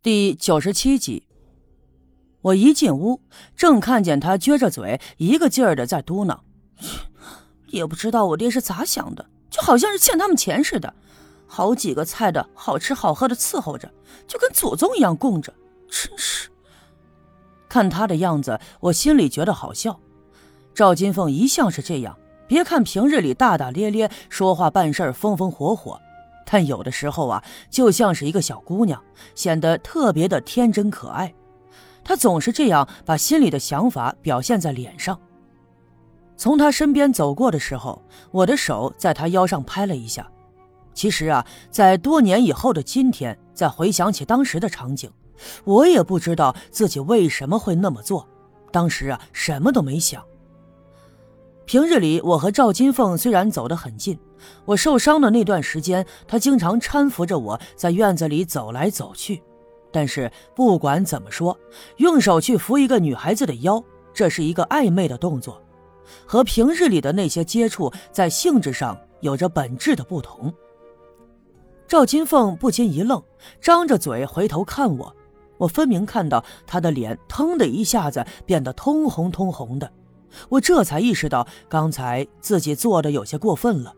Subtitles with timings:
[0.00, 1.24] 第九十七集，
[2.40, 3.20] 我一进屋，
[3.56, 6.38] 正看见他撅着嘴，一个劲儿的在嘟囔
[7.66, 10.94] ：“也不知道我爹是咋想的，就好像是欠他们钱似的，
[11.48, 13.92] 好几个菜的好吃好喝的伺候着，
[14.28, 15.52] 就跟祖宗一样供着，
[15.90, 16.48] 真是。”
[17.68, 19.98] 看他的样子，我心里觉得好笑。
[20.72, 26.00] 赵金凤一向是这样，别看平日里大大咧咧，说话办事风风火火。
[26.50, 29.02] 但有的时候啊，就像是一个小姑娘，
[29.34, 31.34] 显得特别的天真可爱。
[32.02, 35.20] 她总是这样把心里的想法表现在脸上。
[36.38, 38.00] 从她身边走过的时候，
[38.30, 40.26] 我的手在她腰上拍了一下。
[40.94, 45.10] 其实啊，在多年以后的今天，再回想起当时的场景，
[45.64, 48.26] 我也不知道自己为什么会那么做。
[48.72, 50.24] 当时啊，什么都没想。
[51.68, 54.18] 平日里，我和赵金凤虽然走得很近，
[54.64, 59.42] 我受伤的那段时间，她经常搀扶着我在院子里走来走去。
[59.92, 61.54] 但是不管怎么说，
[61.98, 65.60] 用手去扶一个女孩子的腰，这是一个暧昧的动作，
[66.24, 70.50] 和平日里的那些接触在性质上有着本质的不同。
[71.86, 73.22] 赵金凤不禁一愣，
[73.60, 75.14] 张着嘴回头看我，
[75.58, 79.92] 我分明看到她的脸腾的一下子变得通红通红的。
[80.48, 83.94] 我这才意识到，刚才自己做的有些过分了。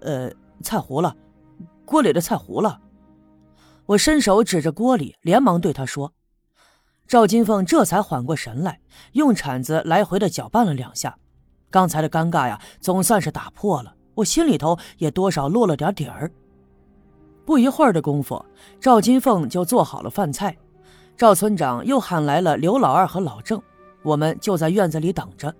[0.00, 0.30] 呃，
[0.62, 1.16] 菜糊了，
[1.84, 2.80] 锅里的菜糊了。
[3.86, 6.12] 我伸手指着锅里，连忙对他说
[7.06, 8.80] ：“赵金凤这才缓过神来，
[9.12, 11.16] 用铲子来回的搅拌了两下，
[11.70, 13.94] 刚才的尴尬呀，总算是打破了。
[14.14, 16.30] 我心里头也多少落了点底儿。
[17.44, 18.42] 不一会儿的功夫，
[18.80, 20.56] 赵金凤就做好了饭菜，
[21.16, 23.60] 赵村长又喊来了刘老二和老郑。”
[24.04, 25.52] 我们就在院子里等着。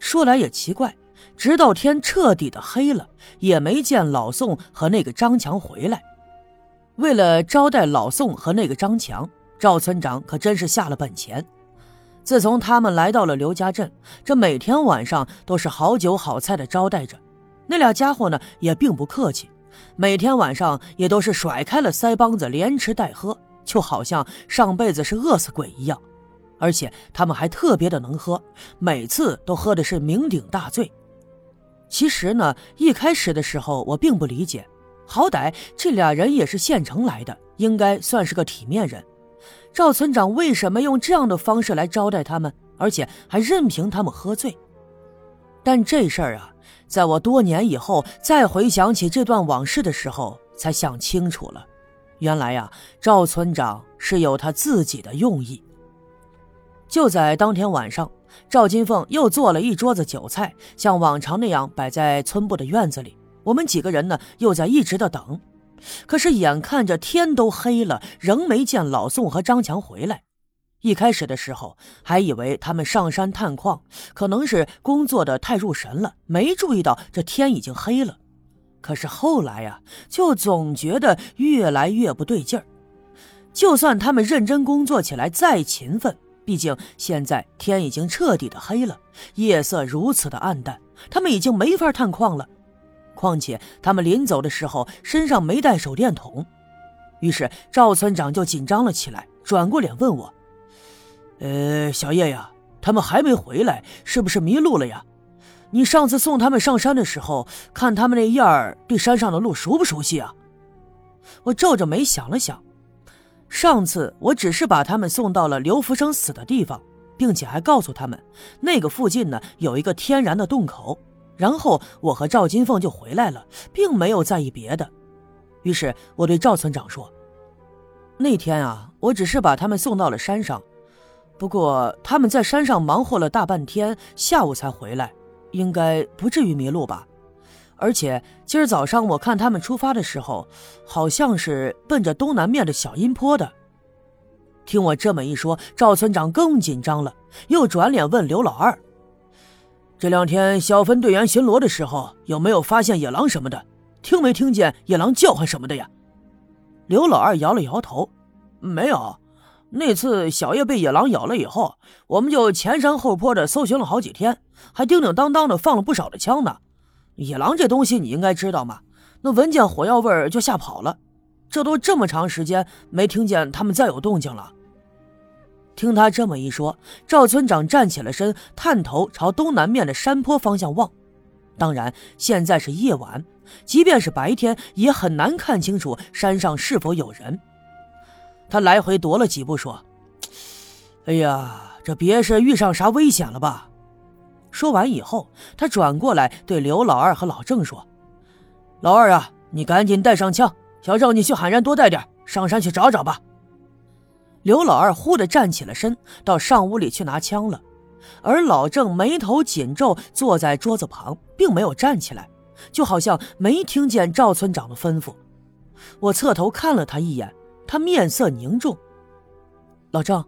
[0.00, 0.96] 说来也奇怪，
[1.36, 3.08] 直到天彻底的黑了，
[3.40, 6.02] 也没见老宋和那个张强回来。
[6.96, 11.44] 为了招待老宋和那个张强，赵村长可真是下了本钱。
[12.22, 13.90] 自从他们来到了刘家镇，
[14.24, 17.18] 这每天晚上都是好酒好菜的招待着。
[17.66, 19.50] 那俩家伙呢，也并不客气，
[19.96, 26.00] 每天晚上也都是甩开了腮帮子，连吃带喝，就好像上辈子是饿死鬼一样。
[26.64, 28.42] 而且他们还特别的能喝，
[28.78, 30.90] 每次都喝的是酩酊大醉。
[31.90, 34.66] 其实呢，一开始的时候我并不理解，
[35.06, 39.04] 好歹这俩人也是县城来的，应该算是个体面人。
[39.74, 44.56] 赵村长为什么用这样的方式来招待他们，而且还任凭他们喝醉？
[45.62, 46.50] 但这事儿啊，
[46.86, 51.66] 在我多年以后再回想起这段往事的时候，才想清楚了。
[52.20, 55.62] 原来呀，赵村长是有他自己的用意。
[56.94, 58.08] 就在当天晚上，
[58.48, 63.18] 赵金凤又做了一桌子酒菜，像往常那样摆在村部的院子里。
[63.42, 65.40] 我们几个人呢，又在一直的等。
[66.06, 70.22] 可是眼看着天都黑了，仍没见老宋和张强回来。
[70.82, 73.82] 一开始的时候，还以为他们上山探矿，
[74.14, 78.18] 可能是工作的太入神了，没注意到这天已经黑了。
[78.80, 82.64] 可是后来呀，就总觉得越来越不对劲儿。
[83.52, 86.16] 就算他们认真工作起来，再勤奋。
[86.44, 88.98] 毕竟现在天已经彻底的黑了，
[89.36, 92.48] 夜色如此的暗淡，他们已经没法探矿了。
[93.14, 96.44] 况且他们临走的时候身上没带手电筒，
[97.20, 100.32] 于是赵村长就紧张了起来，转过脸问我
[101.40, 102.50] ：“呃，小叶呀，
[102.82, 105.04] 他们还没回来，是不是迷路了呀？
[105.70, 110.34] 你上次送他们上山的时候，看他们那样儿，对山上的路熟不熟悉啊？”
[111.44, 112.62] 我皱着眉想了想。
[113.54, 116.82] 上次我只是把他们送到了刘福生死的地方，
[117.16, 118.20] 并且还告诉他们，
[118.58, 120.98] 那个附近呢有一个天然的洞口。
[121.36, 124.90] 然后我和赵金凤就回来了，并没有在意别的。
[125.62, 127.08] 于是我对赵村长说
[128.18, 130.60] ：“那天啊，我只是把他们送到了山上，
[131.38, 135.12] 不过他们在山上忙活了大半天，下午才回来，
[135.52, 137.06] 应该不至于迷路吧。”
[137.84, 140.48] 而且今儿早上我看他们出发的时候，
[140.86, 143.52] 好像是奔着东南面的小阴坡的。
[144.64, 147.14] 听我这么一说，赵村长更紧张了，
[147.48, 148.78] 又转脸问刘老二
[150.00, 153.62] ：“这两天小分队员巡逻的时候，有没有发现野狼什么的？
[154.00, 155.86] 听没听见野狼叫唤什么的呀？”
[156.88, 158.08] 刘老二摇了摇头
[158.60, 159.14] ：“没有。
[159.68, 161.74] 那次小叶被野狼咬了以后，
[162.06, 164.38] 我们就前山后坡的搜寻了好几天，
[164.72, 166.56] 还叮叮当当的放了不少的枪呢。”
[167.16, 168.80] 野狼这东西你应该知道嘛？
[169.22, 170.98] 那闻见火药味儿就吓跑了。
[171.48, 174.52] 这都这么长时间没听见他们再有动静了。
[175.76, 176.76] 听他这么一说，
[177.06, 180.90] 赵村长站起了身，探头朝东南面的山坡方向望。
[181.56, 183.24] 当然，现在是夜晚，
[183.64, 187.40] 即便是白天也很难看清楚山上是否有人。
[188.48, 189.80] 他来回踱了几步，说
[191.06, 193.68] ：“哎呀，这别是遇上啥危险了吧？”
[194.54, 197.84] 说完以后，他转过来对刘老二和老郑说
[198.82, 203.20] ：“老二啊，你赶紧带上枪，小郑你去喊人多带点，上山去找找吧。”
[204.42, 207.60] 刘老二忽地站起了身，到上屋里去拿枪了，
[208.22, 212.28] 而老郑眉头紧皱，坐在桌子旁，并没有站起来，
[212.70, 215.12] 就好像没听见赵村长的吩咐。
[215.98, 217.34] 我侧头看了他一眼，
[217.66, 218.78] 他面色凝重。
[219.90, 220.24] 老郑，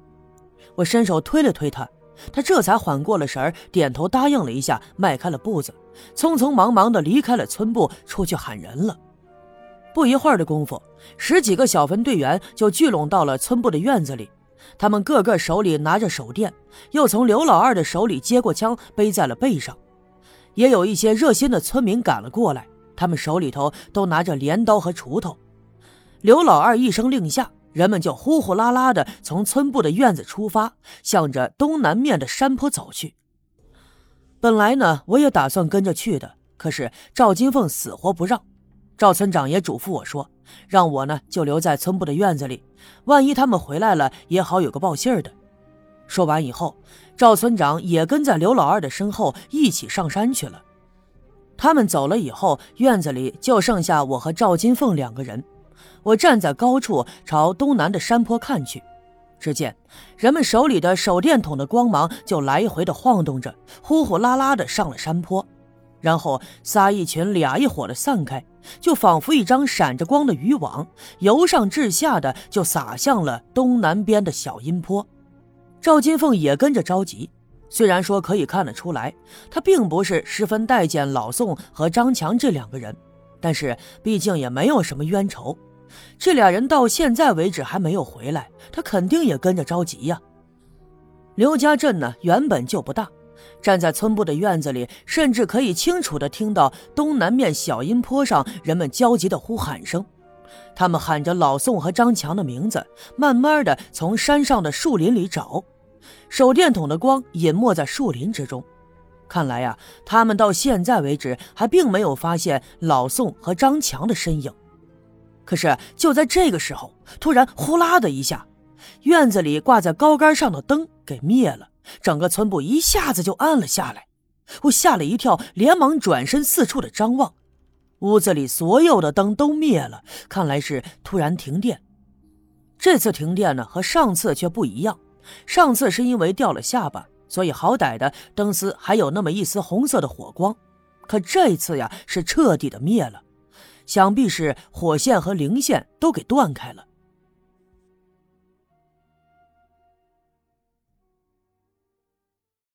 [0.75, 1.89] 我伸手推了推他。
[2.33, 5.75] 他这才缓过了神儿，点头答应了一下，迈开了步子，
[6.15, 8.99] 匆匆忙忙地离开了村部，出去喊人了。
[9.95, 10.81] 不一会儿的功夫，
[11.17, 14.29] 十几个小分队员就聚拢到了村部的院子里，
[14.77, 16.53] 他们个个手里拿着手电，
[16.91, 19.77] 又从刘老二的手里接过枪，背在了背上。
[20.55, 25.37] 也有一些热心的村民赶了过来，他们手里头都拿着镰刀和锄头。
[26.21, 27.51] 刘老二一声令下。
[27.77, 33.17] 人们就呼呼啦啦的从村部的院子出发，向着东南面的山坡走去。
[34.41, 38.43] 本来呢，我也打算跟着去的，可是赵金凤死活不让。
[38.97, 40.31] 赵村长也嘱咐我说，
[40.67, 42.63] 让我呢就留在村部的院子里，
[43.05, 45.31] 万一他们回来了，也好有个报信儿的。
[46.07, 46.75] 说完以后，
[47.15, 50.63] 赵村长也跟在刘老二的身后一起上山去了。
[51.59, 55.45] 他们走了以后，院子里就剩下我和赵金凤两个人。
[56.03, 58.83] 我站在高处，朝东南的山坡看去，
[59.39, 59.75] 只见
[60.17, 65.47] 人们手里的手电筒的光芒就来回的晃动着，呼呼啦啦的上了山坡，
[66.01, 68.45] 然后仨一群俩一伙的散开，
[68.81, 70.87] 就仿佛一张闪着光的渔网，
[71.19, 75.07] 由上至下的就撒向了东南边的小阴坡。
[75.81, 77.31] 赵金凤也跟着着急，
[77.69, 79.15] 虽然说可以看得出来，
[79.51, 82.97] 他并不是十分待见老宋和张强这两个人，
[83.41, 85.57] 但是毕竟也没有什么冤仇。
[86.19, 90.21] 这俩人到现在为止还没有回来，他肯定也跟着着急呀。
[91.35, 93.09] 刘家镇呢原本就不大，
[93.61, 100.05] 站在村部的院子里，甚至可以清楚地听到东南面小阴坡上人们焦急的呼喊声。
[100.75, 102.87] 他们喊着老宋和张强的名字，
[103.17, 105.63] 慢慢地从山上的树林里找。
[106.29, 108.63] 手电筒的光隐没在树林之中，
[109.29, 114.53] 看来呀，他们到现在为止还并没有发现老宋和张强的身影。
[115.47, 118.47] 可是就在这个时候，突然呼啦的一下，
[119.03, 121.69] 院子里挂在高杆上的灯给灭了，
[122.03, 124.09] 整个村部一下子就暗了下来。
[124.63, 127.33] 我吓了一跳，连忙转身四处的张望，
[128.01, 131.81] 屋子里所有的灯都灭了，看来是突然停电。
[132.79, 134.99] 这次停电呢和上次却不一样，
[135.47, 140.55] 上次是因为掉了下巴，所以好歹的灯丝还有那么一丝红色的火光，
[141.07, 143.23] 可这一次呀是彻底的灭了。
[143.87, 146.85] 想必是火线和零线都给断开了。